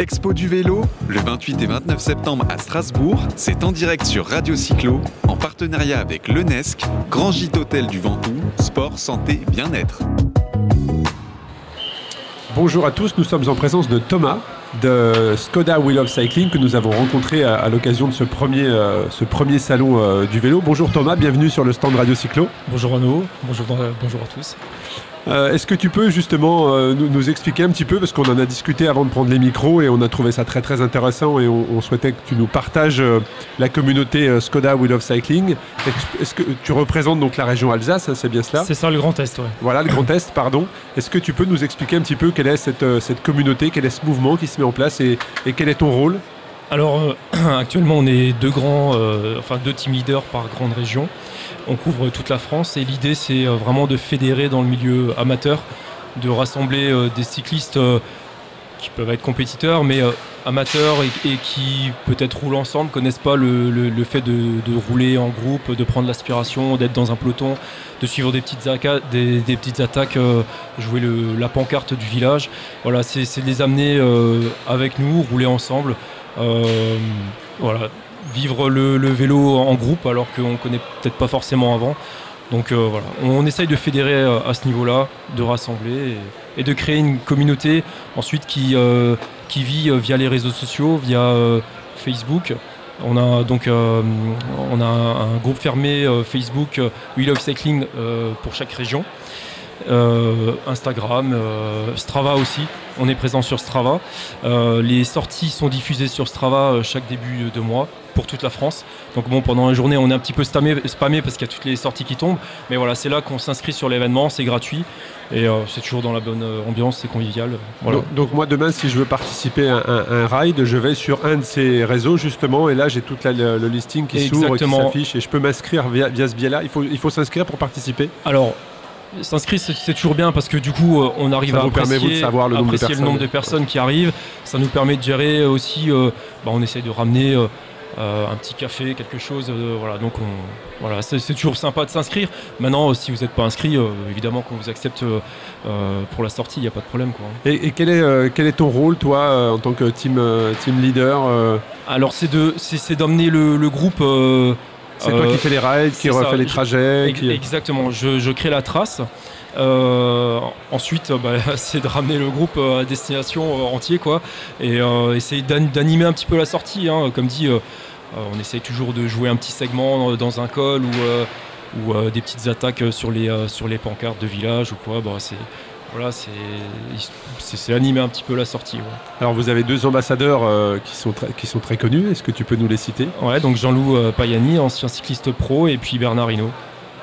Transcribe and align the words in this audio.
Expo 0.00 0.32
du 0.32 0.48
vélo, 0.48 0.80
le 1.08 1.20
28 1.20 1.60
et 1.60 1.66
29 1.66 1.98
septembre 2.00 2.46
à 2.48 2.56
Strasbourg, 2.56 3.20
c'est 3.36 3.64
en 3.64 3.70
direct 3.70 4.06
sur 4.06 4.24
Radio 4.24 4.56
Cyclo, 4.56 5.02
en 5.28 5.36
partenariat 5.36 6.00
avec 6.00 6.26
l'UNESC, 6.28 6.86
Grand 7.10 7.32
Gîte 7.32 7.58
Hôtel 7.58 7.86
du 7.86 8.00
Ventoux, 8.00 8.40
sport, 8.58 8.98
santé, 8.98 9.42
bien-être. 9.50 10.00
Bonjour 12.54 12.86
à 12.86 12.92
tous, 12.92 13.12
nous 13.18 13.24
sommes 13.24 13.46
en 13.46 13.54
présence 13.54 13.90
de 13.90 13.98
Thomas 13.98 14.38
de 14.80 15.34
Skoda 15.36 15.78
Wheel 15.78 15.98
of 15.98 16.08
Cycling 16.08 16.48
que 16.48 16.56
nous 16.56 16.76
avons 16.76 16.92
rencontré 16.92 17.44
à, 17.44 17.68
l'occasion 17.68 18.08
de 18.08 18.14
ce 18.14 18.24
premier, 18.24 18.64
euh, 18.64 19.10
ce 19.10 19.24
premier 19.24 19.58
salon 19.58 19.98
euh, 19.98 20.24
du 20.24 20.40
vélo. 20.40 20.62
Bonjour 20.64 20.90
Thomas, 20.90 21.16
bienvenue 21.16 21.50
sur 21.50 21.62
le 21.62 21.74
stand 21.74 21.94
Radio 21.94 22.14
Cyclo. 22.14 22.48
Bonjour 22.68 22.92
Renaud, 22.92 23.24
bonjour, 23.42 23.66
euh, 23.72 23.90
bonjour 24.00 24.20
à 24.22 24.26
tous. 24.34 24.56
Euh, 25.28 25.52
est-ce 25.52 25.66
que 25.66 25.74
tu 25.74 25.90
peux 25.90 26.10
justement 26.10 26.74
euh, 26.74 26.94
nous, 26.94 27.30
expliquer 27.30 27.62
un 27.64 27.68
petit 27.68 27.84
peu, 27.84 27.98
parce 27.98 28.12
qu'on 28.12 28.24
en 28.24 28.38
a 28.38 28.46
discuté 28.46 28.88
avant 28.88 29.04
de 29.04 29.10
prendre 29.10 29.30
les 29.30 29.38
micros 29.38 29.82
et 29.82 29.88
on 29.88 30.00
a 30.00 30.08
trouvé 30.08 30.32
ça 30.32 30.44
très 30.44 30.62
très 30.62 30.80
intéressant 30.80 31.38
et 31.38 31.46
on, 31.46 31.80
souhaitait 31.80 32.12
que 32.12 32.20
tu 32.26 32.34
nous 32.34 32.46
partages 32.46 33.00
euh, 33.00 33.20
la 33.58 33.68
communauté 33.68 34.40
Skoda 34.40 34.76
Wheel 34.76 34.92
of 34.92 35.02
Cycling. 35.02 35.56
Est-ce 36.20 36.34
que 36.34 36.42
tu 36.62 36.72
représentes 36.72 37.20
donc 37.20 37.36
la 37.36 37.44
région 37.44 37.72
Alsace, 37.72 38.08
hein, 38.08 38.14
c'est 38.14 38.28
bien 38.28 38.42
cela? 38.42 38.64
C'est 38.64 38.74
ça 38.74 38.90
le 38.90 38.98
Grand 38.98 39.18
Est, 39.18 39.38
oui. 39.38 39.44
Voilà, 39.60 39.82
le 39.82 39.88
Grand 39.88 40.08
Est, 40.10 40.32
pardon. 40.32 40.66
Est-ce 40.96 41.10
que 41.10 41.18
tu 41.18 41.32
peux 41.32 41.44
nous 41.44 41.64
expliquer 41.64 41.96
un 41.96 42.00
petit 42.00 42.16
peu 42.16 42.30
quelle 42.30 42.46
est 42.46 42.56
cette, 42.56 42.84
cette 43.00 43.22
communauté, 43.22 43.70
quel 43.70 43.84
est 43.84 43.90
ce 43.90 44.04
mouvement 44.04 44.36
qui 44.36 44.46
se 44.46 44.60
met 44.60 44.66
en 44.66 44.72
place 44.72 45.00
et, 45.00 45.18
et 45.46 45.52
quel 45.52 45.68
est 45.68 45.74
ton 45.76 45.90
rôle? 45.90 46.18
Alors 46.70 47.16
actuellement 47.58 47.98
on 47.98 48.06
est 48.06 48.32
deux 48.40 48.50
grands, 48.50 48.94
enfin 49.38 49.58
deux 49.62 49.72
team 49.72 49.92
leaders 49.92 50.22
par 50.22 50.48
grande 50.48 50.72
région 50.72 51.08
on 51.68 51.76
couvre 51.76 52.08
toute 52.10 52.28
la 52.28 52.38
France 52.38 52.76
et 52.76 52.84
l'idée 52.84 53.14
c'est 53.14 53.46
euh, 53.46 53.52
vraiment 53.52 53.86
de 53.86 53.96
fédérer 53.96 54.48
dans 54.48 54.62
le 54.62 54.68
milieu 54.68 55.14
amateur, 55.18 55.62
de 56.16 56.28
rassembler 56.28 56.90
euh, 56.90 57.08
des 57.14 57.22
cyclistes 57.22 57.76
euh, 57.76 57.98
qui 58.78 58.90
peuvent 58.90 59.10
être 59.10 59.20
compétiteurs, 59.20 59.84
mais 59.84 60.00
amateurs 60.46 60.96
et, 61.26 61.36
qui 61.42 61.92
peut-être 62.06 62.38
roulent 62.38 62.54
ensemble, 62.54 62.90
connaissent 62.90 63.18
pas 63.18 63.36
le, 63.36 64.04
fait 64.04 64.22
de, 64.22 64.74
rouler 64.88 65.18
en 65.18 65.28
groupe, 65.28 65.76
de 65.76 65.84
prendre 65.84 66.08
l'aspiration, 66.08 66.76
d'être 66.76 66.94
dans 66.94 67.12
un 67.12 67.14
peloton, 67.14 67.58
de 68.00 68.06
suivre 68.06 68.32
des 68.32 68.40
petites, 68.40 69.80
attaques, 69.80 70.16
jouer 70.78 71.02
la 71.38 71.50
pancarte 71.50 71.92
du 71.92 72.06
village. 72.06 72.48
Voilà, 72.82 73.02
c'est 73.02 73.42
de 73.42 73.46
les 73.46 73.60
amener 73.60 74.00
avec 74.66 74.98
nous, 74.98 75.26
rouler 75.30 75.44
ensemble. 75.44 75.94
Voilà, 76.36 77.88
vivre 78.32 78.70
le, 78.70 78.96
vélo 79.08 79.58
en 79.58 79.74
groupe 79.74 80.06
alors 80.06 80.26
qu'on 80.34 80.52
ne 80.52 80.56
connaît 80.56 80.80
peut-être 81.00 81.16
pas 81.16 81.28
forcément 81.28 81.74
avant. 81.74 81.96
Donc 82.50 82.72
euh, 82.72 82.88
voilà, 82.90 83.06
on, 83.22 83.46
essaye 83.46 83.68
de 83.68 83.76
fédérer 83.76 84.12
euh, 84.12 84.40
à 84.44 84.54
ce 84.54 84.66
niveau-là, 84.66 85.08
de 85.36 85.42
rassembler 85.42 86.16
et, 86.56 86.64
de 86.64 86.72
créer 86.72 86.96
une 86.96 87.18
communauté 87.18 87.84
ensuite 88.16 88.44
qui, 88.46 88.74
euh, 88.74 89.14
vit 89.54 89.90
via 89.98 90.16
les 90.16 90.28
réseaux 90.28 90.50
sociaux, 90.50 90.96
via 90.96 91.32
Facebook. 91.96 92.54
On 93.04 93.16
a 93.16 93.44
donc 93.44 93.66
un, 93.66 94.02
groupe 95.42 95.58
fermé 95.58 96.06
Facebook 96.24 96.80
We 97.16 97.26
Love 97.26 97.40
Cycling 97.40 97.86
pour 98.42 98.54
chaque 98.54 98.72
région. 98.72 99.04
Instagram, 100.68 101.36
Strava 101.96 102.34
aussi. 102.34 102.62
On 102.98 103.08
est 103.08 103.14
présent 103.14 103.42
sur 103.42 103.60
Strava. 103.60 104.00
les 104.44 105.04
sorties 105.04 105.50
sont 105.50 105.68
diffusées 105.68 106.08
sur 106.08 106.28
Strava 106.28 106.82
chaque 106.82 107.06
début 107.08 107.50
de 107.54 107.60
mois 107.60 107.88
pour 108.14 108.26
toute 108.26 108.42
la 108.42 108.50
France. 108.50 108.84
Donc 109.14 109.28
bon, 109.28 109.40
pendant 109.40 109.68
la 109.68 109.74
journée, 109.74 109.96
on 109.96 110.10
est 110.10 110.14
un 110.14 110.18
petit 110.18 110.32
peu 110.32 110.44
spammé, 110.44 110.74
parce 110.74 111.36
qu'il 111.36 111.46
y 111.46 111.50
a 111.50 111.52
toutes 111.52 111.64
les 111.64 111.76
sorties 111.76 112.04
qui 112.04 112.16
tombent. 112.16 112.38
Mais 112.68 112.76
voilà, 112.76 112.94
c'est 112.94 113.08
là 113.08 113.20
qu'on 113.20 113.38
s'inscrit 113.38 113.72
sur 113.72 113.88
l'événement, 113.88 114.28
c'est 114.28 114.44
gratuit. 114.44 114.84
Et 115.32 115.46
euh, 115.46 115.60
c'est 115.68 115.80
toujours 115.80 116.02
dans 116.02 116.12
la 116.12 116.20
bonne 116.20 116.42
euh, 116.42 116.68
ambiance, 116.68 116.98
c'est 116.98 117.08
convivial. 117.08 117.50
Donc, 118.14 118.32
moi 118.32 118.46
demain, 118.46 118.72
si 118.72 118.88
je 118.88 118.98
veux 118.98 119.04
participer 119.04 119.68
à 119.68 119.82
un, 119.86 120.26
ride, 120.26 120.64
je 120.64 120.76
vais 120.76 120.94
sur 120.94 121.24
un 121.24 121.36
de 121.36 121.44
ces 121.44 121.84
réseaux 121.84 122.16
justement, 122.16 122.68
et 122.68 122.74
là 122.74 122.88
j'ai 122.88 123.00
tout 123.00 123.16
le, 123.24 123.68
listing 123.68 124.06
qui 124.06 124.28
s'ouvre, 124.28 124.56
qui 124.56 124.68
s'affiche, 124.68 125.14
et 125.14 125.20
je 125.20 125.28
peux 125.28 125.38
m'inscrire 125.38 125.88
via, 125.88 126.08
via, 126.08 126.26
ce 126.26 126.34
biais-là. 126.34 126.62
Il 126.64 126.68
faut, 126.68 126.82
il 126.82 126.98
faut 126.98 127.10
s'inscrire 127.10 127.46
pour 127.46 127.58
participer. 127.58 128.10
Alors 128.24 128.54
s'inscrire 129.22 129.60
c'est 129.60 129.94
toujours 129.94 130.14
bien 130.14 130.32
parce 130.32 130.48
que 130.48 130.56
du 130.56 130.72
coup 130.72 131.02
euh, 131.02 131.10
on 131.18 131.32
arrive 131.32 131.56
à 131.56 131.64
apprécier, 131.64 131.98
de 131.98 132.14
savoir 132.14 132.48
le, 132.48 132.56
nombre 132.56 132.72
de, 132.72 132.94
le 132.94 133.00
nombre 133.00 133.18
de 133.18 133.26
personnes 133.26 133.66
qui 133.66 133.78
arrivent 133.78 134.12
ça 134.44 134.58
nous 134.58 134.68
permet 134.68 134.96
de 134.96 135.02
gérer 135.02 135.44
aussi 135.44 135.88
bah, 135.90 136.12
on 136.52 136.62
essaye 136.62 136.82
de 136.82 136.90
ramener 136.90 137.36
euh, 137.98 138.26
un 138.30 138.36
petit 138.36 138.54
café, 138.54 138.94
quelque 138.94 139.18
chose. 139.18 139.50
Euh, 139.50 139.76
voilà, 139.78 139.98
donc 139.98 140.14
voilà, 140.80 141.02
c'est, 141.02 141.18
toujours 141.34 141.56
sympa 141.56 141.84
de 141.84 141.90
s'inscrire. 141.90 142.28
Maintenant, 142.60 142.94
si 142.94 143.10
vous 143.10 143.18
n'êtes 143.18 143.32
pas 143.32 143.42
inscrit, 143.42 143.76
euh, 143.76 143.88
évidemment 144.10 144.42
qu'on 144.42 144.54
vous 144.54 144.70
accepte 144.70 145.04
pour 146.12 146.24
la 146.24 146.30
sortie, 146.30 146.60
il 146.60 146.62
n'y 146.62 146.68
a 146.68 146.70
pas 146.70 146.80
de 146.80 146.86
problème. 146.86 147.12
Quoi. 147.12 147.26
Et, 147.44 147.72
quel, 147.72 147.88
est, 147.88 148.34
quel 148.34 148.46
est 148.46 148.52
ton 148.52 148.68
rôle, 148.68 148.96
toi, 148.96 149.52
en 149.52 149.58
tant 149.58 149.72
que 149.72 149.84
team, 149.84 150.20
team 150.60 150.80
leader 150.80 151.58
Alors, 151.88 152.12
c'est, 152.12 152.30
de, 152.30 152.54
c'est, 152.56 152.96
d'emmener 152.96 153.28
le, 153.28 153.68
groupe. 153.68 154.02
C'est 155.00 155.10
toi 155.10 155.26
qui 155.26 155.38
fais 155.38 155.48
les 155.48 155.58
rides, 155.58 155.92
qui 155.92 156.10
refait 156.10 156.36
les 156.36 156.46
trajets. 156.46 157.12
Exactement, 157.30 157.90
je, 157.90 158.18
je, 158.18 158.30
crée 158.30 158.50
la 158.50 158.62
trace. 158.62 159.00
Euh, 159.56 160.40
ensuite, 160.70 161.12
bah, 161.12 161.34
c'est 161.56 161.80
de 161.80 161.88
ramener 161.88 162.18
le 162.18 162.30
groupe 162.30 162.56
euh, 162.56 162.80
à 162.80 162.84
destination 162.84 163.44
euh, 163.44 163.74
entier, 163.74 163.98
quoi, 163.98 164.22
et 164.60 164.80
essayer 165.14 165.42
d'animer 165.42 166.04
un 166.04 166.12
petit 166.12 166.26
peu 166.26 166.36
la 166.36 166.44
sortie. 166.44 166.88
Hein. 166.88 167.10
Comme 167.14 167.26
dit, 167.26 167.48
on 168.16 168.38
essaye 168.38 168.60
toujours 168.60 168.92
de 168.92 169.06
jouer 169.06 169.28
un 169.28 169.36
petit 169.36 169.52
segment 169.52 170.16
dans 170.16 170.40
un 170.40 170.48
col 170.48 170.82
ou, 170.84 171.90
ou 171.90 172.10
des 172.10 172.20
petites 172.20 172.46
attaques 172.48 172.84
sur 172.90 173.10
les, 173.10 173.30
sur 173.48 173.68
les 173.68 173.78
pancartes 173.78 174.20
de 174.20 174.26
village 174.26 174.72
ou 174.72 174.76
quoi. 174.76 175.00
Bah, 175.00 175.12
voilà, 175.92 176.10
c'est 176.12 177.72
animer 177.72 178.00
un 178.00 178.08
petit 178.08 178.22
peu 178.22 178.34
la 178.34 178.44
sortie. 178.44 178.78
Alors 179.20 179.34
vous 179.34 179.48
avez 179.48 179.62
deux 179.62 179.86
ambassadeurs 179.86 180.42
qui, 180.84 180.94
sont 180.94 181.12
qui 181.36 181.46
sont 181.46 181.58
très 181.58 181.76
connus, 181.76 182.10
est-ce 182.10 182.22
que 182.22 182.30
tu 182.30 182.44
peux 182.44 182.56
nous 182.56 182.68
les 182.68 182.76
citer? 182.76 183.08
Ouais, 183.22 183.40
donc 183.40 183.56
Jean-Loup 183.56 184.12
Payani, 184.16 184.58
ancien 184.58 184.88
cycliste 184.88 185.32
pro, 185.32 185.66
et 185.68 185.78
puis 185.78 185.98
Bernard 185.98 186.30
Hinault. 186.30 186.50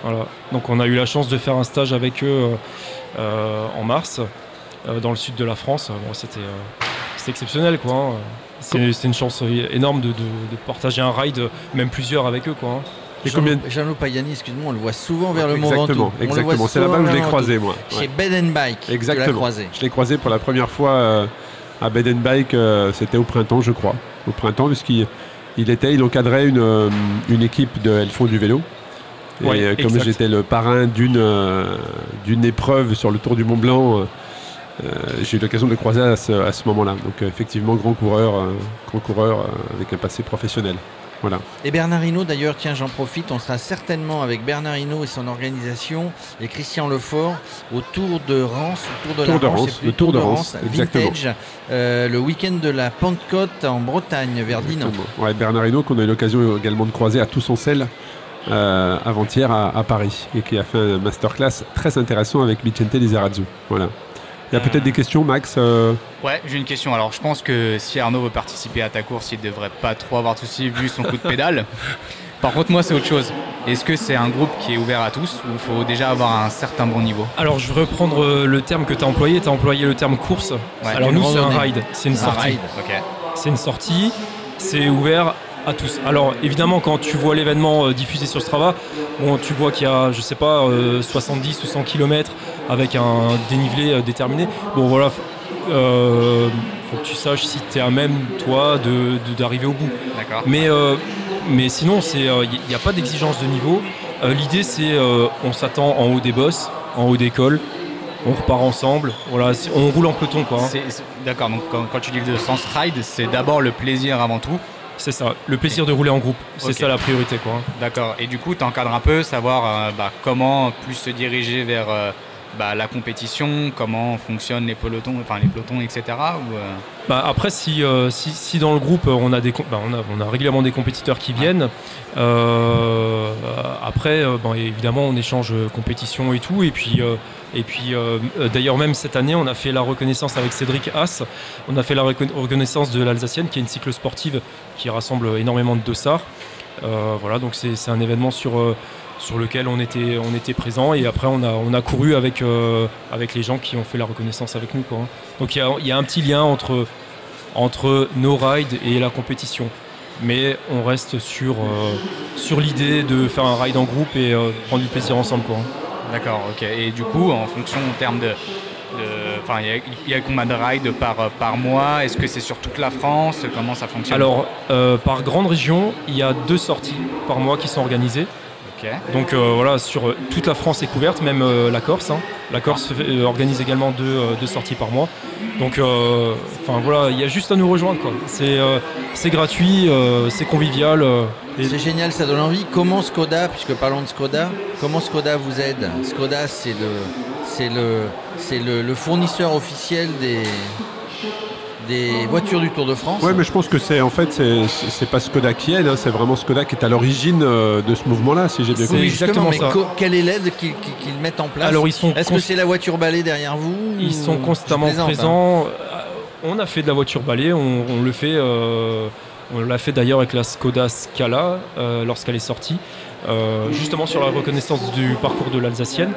Voilà. 0.04 0.26
Donc 0.52 0.70
on 0.70 0.80
a 0.80 0.86
eu 0.86 0.96
la 0.96 1.06
chance 1.06 1.28
de 1.28 1.38
faire 1.38 1.56
un 1.56 1.64
stage 1.64 1.94
avec 1.94 2.24
eux 2.24 2.28
euh, 2.28 2.56
euh, 3.20 3.68
en 3.78 3.84
mars 3.84 4.22
euh, 4.88 5.00
dans 5.00 5.10
le 5.10 5.16
sud 5.16 5.36
de 5.36 5.46
la 5.46 5.56
France. 5.56 5.92
c'était 6.14 6.40
exceptionnel 7.28 7.80
quoi. 7.80 7.94
Hein. 7.94 8.14
C'est 8.60 9.04
une 9.04 9.14
chance 9.14 9.44
énorme 9.72 10.02
de, 10.02 10.14
partager 10.66 11.02
un 11.02 11.12
ride, 11.12 11.50
même 11.74 11.90
plusieurs 11.90 12.26
avec 12.26 12.48
eux 12.48 12.56
quoi. 12.60 12.70
Hein. 12.70 12.82
Et 13.28 13.32
combien 13.32 13.60
Jean-Loup 13.70 13.96
Payani, 13.96 14.32
excuse-moi, 14.32 14.66
on 14.70 14.72
le 14.72 14.80
voit 14.80 14.94
souvent 14.94 15.34
vers 15.34 15.48
le 15.48 15.58
Mont 15.58 15.72
Ventoux. 15.72 16.12
Exactement, 16.22 16.68
c'est 16.68 16.80
là-bas 16.80 17.00
où 17.00 17.08
je 17.08 17.14
l'ai 17.14 17.22
croisé 17.22 17.58
moi. 17.60 17.76
Chez 17.90 18.08
Bed 18.08 18.52
Bike. 18.52 18.90
Exactement. 18.90 19.38
croisé. 19.38 19.68
Je 19.74 19.82
l'ai 19.82 19.90
croisé 19.90 20.18
pour 20.18 20.30
la 20.30 20.40
première 20.40 20.70
fois 20.70 21.28
à 21.82 21.90
Bed 21.90 22.08
Bike, 22.18 22.56
c'était 22.94 23.18
au 23.18 23.24
printemps, 23.24 23.62
je 23.62 23.72
crois. 23.72 23.96
Au 24.28 24.32
printemps, 24.32 24.68
puisqu'il 24.68 25.08
il 25.58 25.70
était, 25.70 25.94
il 25.94 26.04
encadrait 26.04 26.48
une, 26.48 26.92
une 27.30 27.42
équipe 27.42 27.82
de 27.82 27.92
Elles 27.92 28.10
font 28.10 28.26
du 28.26 28.38
vélo. 28.38 28.62
Et 29.44 29.46
euh, 29.46 29.76
comme 29.76 30.00
j'étais 30.02 30.28
le 30.28 30.44
parrain 30.44 30.86
d'une 30.86 31.18
euh, 31.18 31.78
d'une 32.26 32.44
épreuve 32.46 32.96
sur 32.96 33.12
le 33.12 33.20
Tour 33.20 33.36
du 33.36 33.44
Mont 33.44 33.58
Blanc, 33.58 34.00
euh, 34.00 34.88
j'ai 35.22 35.38
eu 35.38 35.40
l'occasion 35.40 35.68
de 35.68 35.72
le 35.72 35.78
croiser 35.78 36.02
à 36.02 36.16
ce, 36.16 36.68
moment-là. 36.68 36.96
Donc 37.04 37.22
effectivement, 37.22 37.76
grand 37.76 37.94
coureur, 37.94 38.48
grand 38.88 39.00
coureur 39.00 39.48
avec 39.76 39.94
un 39.94 39.98
passé 39.98 40.24
professionnel. 40.24 40.76
Voilà. 41.22 41.40
Et 41.66 41.72
Bernard 41.72 42.04
Hinault, 42.04 42.24
d'ailleurs, 42.24 42.56
tiens, 42.58 42.76
j'en 42.76 42.90
profite, 42.90 43.32
on 43.32 43.40
sera 43.40 43.58
certainement 43.58 44.22
avec 44.22 44.46
Bernard 44.46 44.78
Hinault 44.78 45.04
et 45.04 45.08
son 45.08 45.28
organisation 45.28 46.12
et 46.42 46.48
Christian 46.48 46.88
Lefort 46.88 47.36
au 47.74 47.82
Tour 47.82 48.20
de 48.28 48.42
Rance, 48.42 48.86
au 48.86 49.08
Tour 49.08 49.16
de 49.16 49.32
la 49.32 49.34
le 49.84 49.92
Tour 49.92 50.12
de 50.12 50.18
Rance, 50.18 50.56
Vintage, 50.64 51.30
le 51.70 52.18
week-end 52.18 52.60
de 52.62 52.70
la 52.70 52.90
Pentecôte 52.90 53.66
en 53.66 53.80
Bretagne, 53.80 54.44
vers 54.44 54.62
Dinan. 54.62 54.92
Ouais, 55.18 55.34
Bernard 55.34 55.68
Hinault, 55.68 55.84
qu'on 55.84 55.98
a 56.00 56.04
eu 56.04 56.08
l'occasion 56.08 56.58
également 56.58 56.86
de 56.86 56.92
croiser 56.92 57.20
à 57.20 57.26
Toussaint-Celle 57.26 57.88
euh, 58.50 58.98
avant-hier 59.04 59.52
à, 59.52 59.84
Paris 59.84 60.28
et 60.34 60.42
qui 60.42 60.58
a 60.58 60.64
fait 60.64 60.78
un 60.78 61.00
masterclass 61.00 61.66
très 61.76 61.98
intéressant 61.98 62.42
avec 62.42 62.64
Vicente 62.64 62.94
Lizarazu. 62.94 63.44
Voilà. 63.70 63.90
Il 64.52 64.56
y 64.56 64.58
a 64.58 64.62
peut-être 64.62 64.84
des 64.84 64.94
questions, 64.94 65.24
Max 65.26 65.56
euh 65.58 65.94
Ouais, 66.24 66.42
j'ai 66.46 66.58
une 66.58 66.64
question. 66.64 66.94
Alors, 66.94 67.12
je 67.12 67.20
pense 67.20 67.42
que 67.42 67.76
si 67.80 68.00
Arnaud 68.00 68.22
veut 68.22 68.30
participer 68.30 68.82
à 68.82 68.90
ta 68.90 69.04
course, 69.04 69.32
il 69.34 69.40
ne 69.40 69.44
devrait 69.44 69.70
pas 69.82 69.94
trop 69.94 70.18
avoir 70.18 70.36
de 70.36 70.40
soucis 70.40 70.70
vu 70.70 70.88
son 70.88 71.04
coup 71.04 71.18
de 71.18 71.28
pédale. 71.28 71.66
Par 72.42 72.54
contre, 72.54 72.72
moi, 72.72 72.82
c'est 72.82 72.94
autre 72.94 73.06
chose. 73.06 73.34
Est-ce 73.68 73.84
que 73.84 73.96
c'est 73.96 74.16
un 74.16 74.30
groupe 74.30 74.52
qui 74.60 74.76
est 74.76 74.78
ouvert 74.78 75.02
à 75.02 75.12
tous 75.12 75.42
ou 75.44 75.52
il 75.54 75.60
faut 75.60 75.84
déjà 75.84 76.12
avoir 76.12 76.44
un 76.46 76.50
certain 76.50 76.86
bon 76.86 77.02
niveau? 77.02 77.28
Alors, 77.38 77.60
je 77.60 77.74
veux 77.74 77.82
reprendre 77.82 78.24
euh, 78.24 78.46
le 78.46 78.62
terme 78.62 78.86
que 78.86 78.94
tu 78.94 79.04
as 79.04 79.08
employé. 79.08 79.42
Tu 79.42 79.50
as 79.50 79.52
employé 79.52 79.86
le 79.86 79.96
terme 79.96 80.18
course. 80.18 80.54
Alors, 80.86 81.12
nous, 81.12 81.24
c'est 81.24 81.40
un 81.40 81.50
ride. 81.50 81.84
C'est 81.92 82.10
une 82.10 82.16
sortie. 82.16 82.60
C'est 83.36 83.50
une 83.50 83.58
sortie. 83.58 84.12
C'est 84.60 84.88
ouvert 84.88 85.34
à 85.68 85.74
tous. 85.74 86.00
Alors 86.06 86.34
évidemment 86.42 86.80
quand 86.80 86.98
tu 86.98 87.18
vois 87.18 87.36
l'événement 87.36 87.88
euh, 87.88 87.94
diffusé 87.94 88.26
sur 88.26 88.42
Strava, 88.42 88.74
bon 89.20 89.38
tu 89.38 89.54
vois 89.54 89.72
qu'il 89.72 89.86
y 89.86 89.92
a 89.92 90.14
je 90.14 90.22
sais 90.22 90.36
pas 90.36 90.66
70 91.02 91.60
euh, 91.60 91.64
ou 91.64 91.68
100 91.68 91.84
km 91.84 92.32
avec 92.70 92.96
un 92.96 93.38
dénivelé 93.50 93.92
euh, 93.92 94.02
déterminé. 94.02 94.48
Bon 94.78 94.88
voilà, 94.88 95.10
faut 95.10 96.98
que 96.98 97.04
tu 97.04 97.16
saches 97.16 97.44
si 97.44 97.60
tu 97.70 97.80
es 97.80 97.82
à 97.82 97.90
même 97.90 98.16
toi 98.46 98.80
d'arriver 99.38 99.66
au 99.66 99.74
bout. 99.74 99.90
Mais 100.46 100.70
mais 101.50 101.68
sinon 101.68 102.00
c'est 102.00 102.22
il 102.22 102.62
n'y 102.70 102.76
a 102.76 102.80
pas 102.80 102.94
d'exigence 102.94 103.42
de 103.42 103.48
niveau. 103.48 103.82
L'idée 104.24 104.64
c'est 104.64 104.98
on 105.44 105.52
s'attend 105.52 105.98
en 105.98 106.14
haut 106.14 106.22
des 106.22 106.32
bosses, 106.32 106.72
en 106.96 107.10
haut 107.10 107.18
des 107.18 107.30
cols. 107.30 107.60
on 108.26 108.32
repart 108.32 108.62
ensemble. 108.62 109.12
Voilà, 109.32 109.52
on 109.76 109.90
roule 109.90 110.06
en 110.06 110.14
peloton 110.14 110.46
quoi. 110.46 110.62
Hein. 110.64 110.80
D'accord, 111.26 111.50
donc 111.50 111.64
quand, 111.70 112.00
tu 112.00 112.12
dis 112.12 112.22
le 112.26 112.38
sens 112.38 112.64
ride, 112.74 113.02
c'est 113.02 113.28
d'abord 113.28 113.60
le 113.60 113.72
plaisir 113.72 114.22
avant 114.22 114.40
tout. 114.40 114.58
C'est 114.98 115.12
ça, 115.12 115.36
le 115.46 115.58
plaisir 115.58 115.86
de 115.86 115.92
rouler 115.92 116.10
en 116.10 116.18
groupe, 116.18 116.38
c'est 116.58 116.74
ça 116.74 116.88
la 116.88 116.98
priorité 116.98 117.38
quoi. 117.38 117.62
D'accord, 117.80 118.16
et 118.20 118.28
du 118.28 118.40
coup 118.40 118.56
tu 118.56 118.64
encadres 118.64 118.94
un 118.94 119.00
peu, 119.00 119.24
savoir 119.24 119.94
bah, 119.94 120.12
comment 120.24 120.72
plus 120.72 120.96
se 120.96 121.10
diriger 121.12 121.64
vers 121.64 122.14
bah, 122.58 122.76
la 122.76 122.88
compétition, 122.88 123.72
comment 123.76 124.18
fonctionnent 124.18 124.66
les 124.66 124.76
pelotons, 124.76 125.16
enfin 125.22 125.40
les 125.40 125.48
pelotons, 125.48 125.80
etc. 125.82 126.04
Ou, 126.08 126.56
euh 126.56 126.76
bah, 127.08 127.24
après, 127.26 127.50
si, 127.50 127.84
euh, 127.84 128.10
si, 128.10 128.32
si, 128.32 128.60
dans 128.60 128.74
le 128.74 128.80
groupe 128.80 129.08
on 129.08 129.32
a, 129.32 129.42
des, 129.42 129.52
bah, 129.52 129.80
on 129.86 129.94
a, 129.94 130.04
on 130.16 130.20
a 130.20 130.30
régulièrement 130.30 130.62
des 130.62 130.72
compétiteurs 130.72 131.20
qui 131.20 131.34
viennent, 131.34 131.70
euh, 132.18 133.32
après, 133.84 134.26
bon, 134.42 134.54
évidemment, 134.54 135.04
on 135.08 135.16
échange 135.16 135.54
compétition 135.74 136.34
et 136.34 136.40
tout. 136.40 136.64
Et 136.64 136.72
puis, 136.72 137.02
et 137.54 137.64
puis 137.64 137.94
d'ailleurs, 138.54 138.78
même 138.78 138.94
cette 138.94 139.16
année, 139.16 139.36
on 139.36 139.48
a 139.48 139.54
fait 139.54 139.72
la 139.72 139.82
reconnaissance 139.82 140.36
avec 140.38 140.52
Cédric 140.52 140.90
Haas. 140.94 141.24
On 141.70 141.78
a 141.78 141.84
fait 141.84 141.96
la 141.96 142.04
reconnaissance 142.04 142.92
de 142.92 143.04
l'Alsacienne, 143.04 143.48
qui 143.50 143.60
est 143.60 143.62
une 143.62 143.68
cycle 143.68 143.94
sportive 143.94 144.42
qui 144.78 144.90
rassemble 144.90 145.38
énormément 145.38 145.76
de 145.76 145.82
dossards. 145.82 146.26
voilà, 146.82 147.40
donc 147.40 147.56
c'est 147.56 147.92
un 147.92 148.00
événement 148.00 148.32
sur 148.32 148.76
sur 149.20 149.38
lequel 149.38 149.68
on 149.68 149.80
était, 149.80 150.18
on 150.18 150.36
était 150.36 150.54
présent 150.54 150.94
et 150.94 151.06
après 151.06 151.28
on 151.28 151.44
a, 151.44 151.52
on 151.52 151.74
a 151.74 151.82
couru 151.82 152.16
avec, 152.16 152.42
euh, 152.42 152.88
avec 153.12 153.34
les 153.34 153.44
gens 153.44 153.58
qui 153.58 153.76
ont 153.76 153.84
fait 153.84 153.98
la 153.98 154.06
reconnaissance 154.06 154.56
avec 154.56 154.74
nous. 154.74 154.82
Quoi. 154.82 155.00
Donc 155.40 155.56
il 155.56 155.64
y, 155.82 155.88
y 155.88 155.92
a, 155.92 155.98
un 155.98 156.04
petit 156.04 156.22
lien 156.22 156.42
entre, 156.42 156.86
entre 157.56 158.10
nos 158.16 158.36
rides 158.36 158.80
et 158.86 159.00
la 159.00 159.10
compétition. 159.10 159.70
Mais 160.24 160.58
on 160.72 160.84
reste 160.84 161.20
sur, 161.20 161.56
euh, 161.56 161.96
sur 162.36 162.60
l'idée 162.60 163.04
de 163.04 163.28
faire 163.28 163.46
un 163.46 163.62
ride 163.62 163.78
en 163.78 163.84
groupe 163.84 164.16
et 164.16 164.34
euh, 164.34 164.50
prendre 164.68 164.82
du 164.82 164.90
plaisir 164.90 165.16
ensemble. 165.16 165.44
Quoi. 165.44 165.58
D'accord, 166.12 166.42
ok. 166.50 166.64
Et 166.64 166.90
du 166.90 167.04
coup, 167.04 167.32
en 167.32 167.46
fonction 167.46 167.80
en 167.80 168.00
termes 168.00 168.20
de. 168.20 168.32
Enfin, 169.44 169.62
il 169.62 170.12
y, 170.12 170.14
a 170.16 170.22
combien 170.22 170.46
de 170.46 170.56
rides 170.56 170.92
par, 170.94 171.16
par 171.40 171.56
mois? 171.56 172.04
Est-ce 172.04 172.18
que 172.18 172.26
c'est 172.26 172.40
sur 172.40 172.58
toute 172.58 172.80
la 172.80 172.90
France? 172.90 173.46
Comment 173.54 173.76
ça 173.76 173.88
fonctionne? 173.88 174.16
Alors, 174.16 174.48
par 175.06 175.22
grande 175.22 175.46
région, 175.46 175.94
il 176.08 176.18
y 176.18 176.24
a 176.24 176.34
deux 176.34 176.58
sorties 176.58 176.96
par 177.28 177.38
mois 177.40 177.58
qui 177.58 177.68
sont 177.68 177.82
organisées. 177.82 178.26
Donc 179.14 179.34
euh, 179.34 179.54
voilà, 179.56 179.80
sur 179.80 180.10
euh, 180.10 180.18
toute 180.32 180.48
la 180.48 180.54
France 180.54 180.84
est 180.84 180.88
couverte, 180.88 181.22
même 181.22 181.42
euh, 181.42 181.72
la 181.72 181.82
Corse. 181.82 182.12
Hein. 182.12 182.20
La 182.52 182.62
Corse 182.62 182.94
organise 183.24 183.62
également 183.62 183.92
deux, 183.92 184.48
sorties 184.48 184.76
par 184.76 184.92
mois. 184.92 185.10
Donc 185.60 185.80
enfin 185.80 186.80
voilà, 186.84 187.10
il 187.10 187.20
y 187.20 187.24
a 187.24 187.28
juste 187.28 187.52
à 187.52 187.56
nous 187.56 187.70
rejoindre 187.70 188.00
C'est 188.28 189.30
gratuit, 189.30 189.90
c'est 190.30 190.46
convivial. 190.46 191.06
C'est 191.62 191.80
génial, 191.80 192.14
ça 192.14 192.26
donne 192.26 192.40
envie. 192.40 192.66
Comment 192.72 193.02
Skoda, 193.02 193.50
puisque 193.50 193.74
parlons 193.74 194.02
de 194.02 194.08
Skoda, 194.08 194.50
comment 194.80 195.02
Skoda 195.02 195.36
vous 195.36 195.60
aide? 195.60 195.90
Skoda 196.04 196.48
c'est 196.48 196.74
le, 197.70 198.82
le 198.82 198.96
fournisseur 198.96 199.54
officiel 199.54 200.08
des, 200.22 200.44
des 201.88 202.26
voitures 202.30 202.60
du 202.60 202.70
Tour 202.70 202.86
de 202.86 202.96
France. 202.96 203.22
Oui, 203.24 203.32
mais 203.36 203.44
je 203.44 203.52
pense 203.52 203.68
que 203.68 203.78
c'est 203.78 204.02
en 204.02 204.10
fait 204.10 204.42
c'est 204.68 205.10
pas 205.10 205.20
Skoda 205.20 205.54
qui 205.54 205.74
aide, 205.74 205.88
hein, 205.88 205.96
c'est 205.96 206.10
vraiment 206.10 206.36
Skoda 206.36 206.66
qui 206.66 206.76
est 206.76 206.84
à 206.84 206.90
l'origine 206.90 207.42
euh, 207.44 207.82
de 207.82 207.96
ce 207.96 208.08
mouvement-là, 208.08 208.50
si 208.50 208.64
j'ai 208.64 208.74
bien 208.74 208.88
compris. 208.88 209.06
Exactement 209.06 209.50
mais 209.50 209.60
quelle 209.96 210.14
est 210.14 210.22
l'aide 210.22 210.52
qu'ils 210.58 211.20
mettent 211.22 211.40
en 211.40 211.48
place 211.48 211.68
Alors 211.68 211.88
ils 211.88 211.94
sont. 211.94 212.14
Est-ce 212.16 212.32
que 212.32 212.40
c'est 212.40 212.56
la 212.56 212.66
voiture 212.66 212.98
balai 212.98 213.24
derrière 213.24 213.58
vous 213.58 213.76
Ils 214.00 214.14
sont 214.14 214.38
constamment 214.38 214.88
hein. 214.88 215.04
présents. 215.04 215.66
Euh, 215.66 216.04
on 216.44 216.60
a 216.60 216.66
fait 216.66 216.84
de 216.84 216.88
la 216.88 216.94
voiture 216.94 217.22
balai, 217.22 217.52
on, 217.54 218.02
le 218.04 218.12
fait. 218.12 218.36
Euh, 218.36 219.08
on 219.56 219.62
l'a 219.62 219.78
fait 219.78 219.92
d'ailleurs 219.92 220.20
avec 220.20 220.34
la 220.34 220.44
Skoda 220.44 220.90
Scala 220.90 221.60
lorsqu'elle 222.06 222.36
est 222.36 222.40
sortie. 222.40 222.78
justement 223.72 224.06
sur 224.06 224.22
la 224.22 224.28
reconnaissance 224.28 224.92
du 224.92 225.16
parcours 225.22 225.50
de 225.50 225.60
l'Alsacienne. 225.60 226.14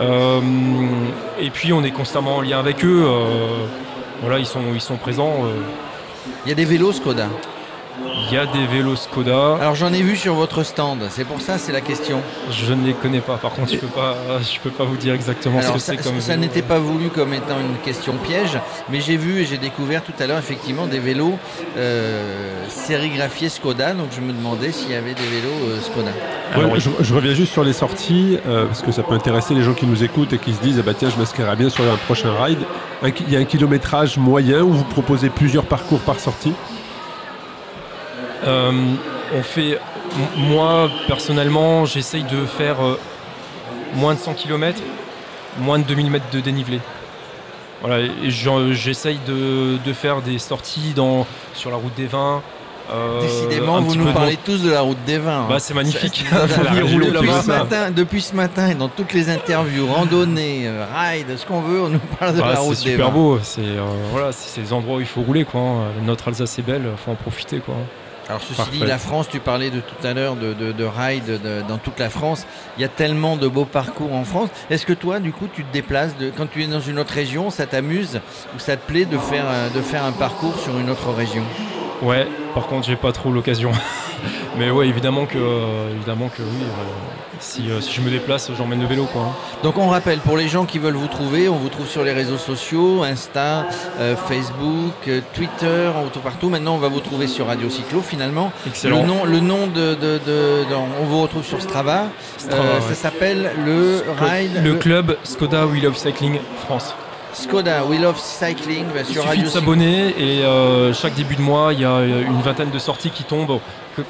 et 0.00 1.50
puis 1.50 1.72
on 1.72 1.84
est 1.84 1.92
constamment 1.92 2.36
en 2.36 2.40
lien 2.40 2.58
avec 2.58 2.84
eux. 2.84 3.04
Voilà, 4.20 4.38
ils 4.38 4.46
sont, 4.46 4.74
ils 4.74 4.80
sont 4.80 4.96
présents. 4.96 5.44
Euh. 5.44 5.62
Il 6.44 6.48
y 6.48 6.52
a 6.52 6.54
des 6.54 6.64
vélos 6.64 6.92
Skoda 6.92 7.28
il 8.30 8.34
y 8.34 8.38
a 8.38 8.46
des 8.46 8.66
vélos 8.66 8.96
Skoda. 8.96 9.56
Alors 9.60 9.74
j'en 9.74 9.92
ai 9.92 10.02
vu 10.02 10.16
sur 10.16 10.34
votre 10.34 10.62
stand, 10.62 11.00
c'est 11.10 11.24
pour 11.24 11.40
ça 11.40 11.58
c'est 11.58 11.72
la 11.72 11.80
question. 11.80 12.20
Je 12.50 12.72
ne 12.72 12.86
les 12.86 12.92
connais 12.92 13.20
pas, 13.20 13.36
par 13.36 13.52
contre 13.52 13.72
je 13.72 13.78
peux 13.78 13.88
pas, 13.88 14.14
je 14.40 14.58
peux 14.60 14.70
pas 14.70 14.84
vous 14.84 14.96
dire 14.96 15.14
exactement 15.14 15.60
ce 15.60 15.72
que 15.72 15.78
c'est 15.78 15.96
comme 15.96 16.20
Ça 16.20 16.36
n'était 16.36 16.62
pas 16.62 16.78
voulu 16.78 17.08
comme 17.08 17.34
étant 17.34 17.58
une 17.60 17.78
question 17.84 18.14
piège, 18.14 18.58
mais 18.88 19.00
j'ai 19.00 19.16
vu 19.16 19.40
et 19.40 19.44
j'ai 19.46 19.58
découvert 19.58 20.02
tout 20.02 20.12
à 20.20 20.26
l'heure 20.26 20.38
effectivement 20.38 20.86
des 20.86 21.00
vélos 21.00 21.38
euh, 21.76 22.64
sérigraphiés 22.68 23.48
Skoda, 23.48 23.94
donc 23.94 24.08
je 24.14 24.20
me 24.20 24.32
demandais 24.32 24.70
s'il 24.70 24.92
y 24.92 24.94
avait 24.94 25.14
des 25.14 25.22
vélos 25.22 25.68
euh, 25.68 25.80
Skoda. 25.80 26.10
Alors, 26.54 26.78
je, 26.78 27.14
reviens 27.14 27.34
juste 27.34 27.52
sur 27.52 27.62
les 27.62 27.72
sorties, 27.72 28.38
euh, 28.46 28.66
parce 28.66 28.82
que 28.82 28.92
ça 28.92 29.02
peut 29.02 29.14
intéresser 29.14 29.54
les 29.54 29.62
gens 29.62 29.74
qui 29.74 29.86
nous 29.86 30.02
écoutent 30.02 30.32
et 30.32 30.38
qui 30.38 30.52
se 30.52 30.60
disent 30.60 30.78
ah 30.78 30.82
bah 30.84 30.94
tiens 30.96 31.10
je 31.10 31.16
m'inscrirai 31.16 31.54
bien 31.56 31.70
sur 31.70 31.84
un 31.84 31.96
prochain 31.96 32.32
ride. 32.42 32.58
Il 33.02 33.32
y 33.32 33.36
a 33.36 33.40
un 33.40 33.44
kilométrage 33.44 34.18
moyen 34.18 34.62
où 34.62 34.72
vous 34.72 34.84
proposez 34.84 35.30
plusieurs 35.30 35.64
parcours 35.64 36.00
par 36.00 36.20
sortie? 36.20 36.52
On 39.34 39.42
fait, 39.42 39.78
moi 40.36 40.90
personnellement, 41.06 41.84
j'essaye 41.84 42.24
de 42.24 42.44
faire 42.44 42.84
euh, 42.84 42.98
moins 43.94 44.14
de 44.14 44.20
100 44.20 44.34
km, 44.34 44.80
moins 45.58 45.78
de 45.78 45.84
2000 45.84 46.10
mètres 46.10 46.30
de 46.32 46.40
dénivelé. 46.40 46.80
Voilà, 47.80 48.06
j'essaye 48.72 49.18
de, 49.26 49.92
faire 49.94 50.20
des 50.20 50.38
sorties 50.38 50.92
dans, 50.94 51.26
sur 51.54 51.70
la 51.70 51.76
route 51.76 51.94
des 51.96 52.06
vins. 52.06 52.42
Euh, 52.92 53.20
Décidément, 53.20 53.80
vous 53.80 53.94
nous 53.94 54.12
parlez 54.12 54.36
tous 54.36 54.62
de 54.62 54.70
la 54.70 54.80
route 54.80 55.02
des 55.06 55.16
vins. 55.18 55.46
Bah, 55.48 55.60
c'est 55.60 55.74
magnifique. 55.74 56.24
depuis, 56.32 57.30
ce 57.42 57.46
matin, 57.46 57.90
depuis 57.90 58.20
ce 58.20 58.34
matin, 58.34 58.68
et 58.68 58.74
dans 58.74 58.88
toutes 58.88 59.14
les 59.14 59.30
interviews, 59.30 59.86
randonnées, 59.86 60.68
ride, 60.94 61.38
ce 61.38 61.46
qu'on 61.46 61.60
veut, 61.60 61.82
on 61.82 61.88
nous 61.88 62.00
parle 62.18 62.34
de 62.34 62.40
bah, 62.40 62.52
la 62.52 62.60
route 62.60 62.70
des 62.70 62.74
vins. 62.74 62.82
C'est 62.82 62.90
super 62.90 63.12
beau. 63.12 63.38
C'est 63.42 63.62
voilà, 64.10 64.32
c'est 64.32 64.60
les 64.60 64.72
endroits 64.72 64.96
où 64.96 65.00
il 65.00 65.06
faut 65.06 65.22
rouler. 65.22 65.44
Quoi. 65.44 65.60
Hein. 65.60 65.84
Notre 66.04 66.28
Alsace 66.28 66.58
est 66.58 66.62
belle, 66.62 66.82
il 66.84 66.98
faut 67.02 67.12
en 67.12 67.16
profiter. 67.16 67.60
Quoi. 67.60 67.76
Alors 68.30 68.42
ceci 68.42 68.70
dit, 68.70 68.78
la 68.78 68.98
France, 68.98 69.28
tu 69.28 69.40
parlais 69.40 69.70
de 69.70 69.80
tout 69.80 70.06
à 70.06 70.14
l'heure 70.14 70.36
de, 70.36 70.54
de, 70.54 70.84
ride 70.84 71.40
dans 71.66 71.78
toute 71.78 71.98
la 71.98 72.10
France. 72.10 72.46
Il 72.78 72.80
y 72.80 72.84
a 72.84 72.88
tellement 72.88 73.36
de 73.36 73.48
beaux 73.48 73.64
parcours 73.64 74.14
en 74.14 74.22
France. 74.22 74.50
Est-ce 74.70 74.86
que 74.86 74.92
toi, 74.92 75.18
du 75.18 75.32
coup, 75.32 75.48
tu 75.52 75.64
te 75.64 75.72
déplaces 75.72 76.16
de, 76.16 76.30
quand 76.30 76.46
tu 76.48 76.62
es 76.62 76.68
dans 76.68 76.78
une 76.78 77.00
autre 77.00 77.12
région, 77.12 77.50
ça 77.50 77.66
t'amuse 77.66 78.20
ou 78.54 78.60
ça 78.60 78.76
te 78.76 78.86
plaît 78.86 79.04
de 79.04 79.18
faire, 79.18 79.46
de 79.74 79.80
faire 79.80 80.04
un 80.04 80.12
parcours 80.12 80.56
sur 80.60 80.78
une 80.78 80.90
autre 80.90 81.10
région? 81.10 81.42
Ouais, 82.02 82.28
par 82.54 82.68
contre, 82.68 82.86
j'ai 82.86 82.94
pas 82.94 83.10
trop 83.10 83.32
l'occasion. 83.32 83.72
Mais 84.58 84.70
ouais, 84.70 84.88
évidemment 84.88 85.26
que, 85.26 85.38
euh, 85.38 85.94
évidemment 85.94 86.28
que 86.28 86.42
oui. 86.42 86.62
Euh, 86.62 87.70
euh, 87.70 87.80
si, 87.80 87.92
je 87.92 88.00
me 88.02 88.10
déplace, 88.10 88.50
j'emmène 88.56 88.80
le 88.80 88.86
vélo. 88.86 89.06
Quoi. 89.06 89.22
Hein. 89.22 89.32
Donc 89.62 89.78
on 89.78 89.88
rappelle, 89.88 90.18
pour 90.18 90.36
les 90.36 90.48
gens 90.48 90.66
qui 90.66 90.78
veulent 90.78 90.94
vous 90.94 91.08
trouver, 91.08 91.48
on 91.48 91.56
vous 91.56 91.70
trouve 91.70 91.88
sur 91.88 92.04
les 92.04 92.12
réseaux 92.12 92.36
sociaux, 92.36 93.02
Insta, 93.02 93.66
Facebook, 94.28 95.10
Twitter, 95.32 95.90
on 95.96 96.02
vous 96.02 96.10
trouve 96.10 96.22
partout. 96.22 96.50
Maintenant, 96.50 96.74
on 96.74 96.78
va 96.78 96.88
vous 96.88 97.00
trouver 97.00 97.26
sur 97.26 97.46
Radio 97.46 97.70
Cyclo 97.70 98.02
finalement. 98.02 98.52
Excellent. 98.66 99.00
Le 99.00 99.06
nom, 99.06 99.24
le 99.24 99.40
nom 99.40 99.66
de, 99.68 99.96
On 101.00 101.04
vous 101.04 101.22
retrouve 101.22 101.44
sur 101.44 101.62
Strava. 101.62 102.08
Ça 102.36 102.94
s'appelle 102.94 103.52
le 103.64 104.02
Ride. 104.20 104.62
Le, 104.62 104.74
club 104.74 105.16
Skoda 105.24 105.66
We 105.66 105.82
Love 105.82 105.96
Cycling 105.96 106.38
France. 106.64 106.94
Skoda, 107.32 107.84
We 107.84 108.00
Love 108.00 108.18
Cycling 108.18 108.86
bah, 108.94 109.04
sur 109.04 109.22
Il 109.22 109.28
suffit 109.28 109.42
de 109.42 109.48
s'abonner 109.48 110.14
et 110.18 110.44
euh, 110.44 110.92
chaque 110.92 111.14
début 111.14 111.36
de 111.36 111.42
mois, 111.42 111.72
il 111.72 111.80
y 111.80 111.84
a 111.84 112.00
une 112.00 112.40
vingtaine 112.40 112.70
de 112.70 112.78
sorties 112.78 113.10
qui 113.10 113.24
tombent. 113.24 113.60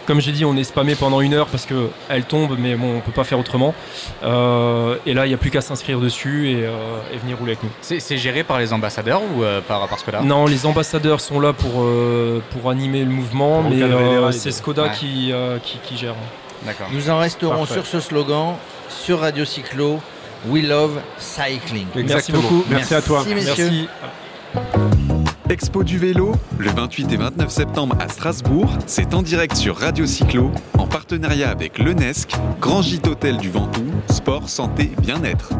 Comme 0.06 0.20
j'ai 0.20 0.32
dit, 0.32 0.44
on 0.44 0.56
est 0.56 0.64
spammé 0.64 0.94
pendant 0.94 1.20
une 1.20 1.34
heure 1.34 1.46
parce 1.46 1.66
qu'elles 1.66 2.24
tombent, 2.24 2.56
mais 2.58 2.76
bon, 2.76 2.96
on 2.96 3.00
peut 3.00 3.12
pas 3.12 3.24
faire 3.24 3.38
autrement. 3.38 3.74
Euh, 4.22 4.96
et 5.06 5.14
là, 5.14 5.26
il 5.26 5.30
n'y 5.30 5.34
a 5.34 5.38
plus 5.38 5.50
qu'à 5.50 5.62
s'inscrire 5.62 5.98
dessus 5.98 6.54
euh, 6.54 7.00
et, 7.12 7.18
venir 7.18 7.38
rouler 7.38 7.52
avec 7.52 7.62
nous. 7.64 7.70
C'est 7.80 8.18
géré 8.18 8.44
par 8.44 8.58
les 8.58 8.72
ambassadeurs 8.72 9.22
ou 9.22 9.42
par, 9.66 9.88
par, 9.88 9.98
Skoda? 9.98 10.20
Non, 10.22 10.46
les 10.46 10.66
ambassadeurs 10.66 11.20
sont 11.20 11.40
là 11.40 11.52
pour, 11.52 11.84
pour 12.50 12.70
animer 12.70 13.04
le 13.04 13.10
mouvement, 13.10 13.62
mais 13.62 13.80
c'est 14.32 14.52
Skoda 14.52 14.90
qui, 14.90 15.32
qui, 15.62 15.96
gère. 15.96 16.14
Nous 16.92 17.10
en 17.10 17.18
resterons 17.18 17.66
sur 17.66 17.86
ce 17.86 18.00
slogan, 18.00 18.54
sur 18.88 19.20
Radio 19.20 19.44
Cyclo. 19.44 20.00
We 20.46 20.62
Love 20.66 21.00
Cycling. 21.18 21.86
Merci 21.94 22.32
beaucoup. 22.32 22.64
Merci, 22.70 22.94
à 22.94 23.02
toi. 23.02 23.24
Merci. 23.28 23.88
Expo 25.48 25.82
du 25.82 25.98
vélo, 25.98 26.32
le 26.58 26.70
28 26.70 27.12
et 27.12 27.16
29 27.16 27.50
septembre 27.50 27.96
à 27.98 28.08
Strasbourg, 28.08 28.70
c'est 28.86 29.14
en 29.14 29.22
direct 29.22 29.56
sur 29.56 29.76
Radio 29.76 30.06
Cyclo, 30.06 30.52
en 30.78 30.86
partenariat 30.86 31.50
avec 31.50 31.78
l'UNESC, 31.78 32.30
Grand 32.60 32.82
Gîte 32.82 33.08
Hôtel 33.08 33.36
du 33.36 33.50
Ventoux, 33.50 33.90
Sport, 34.08 34.48
Santé, 34.48 34.92
Bien-être. 35.02 35.50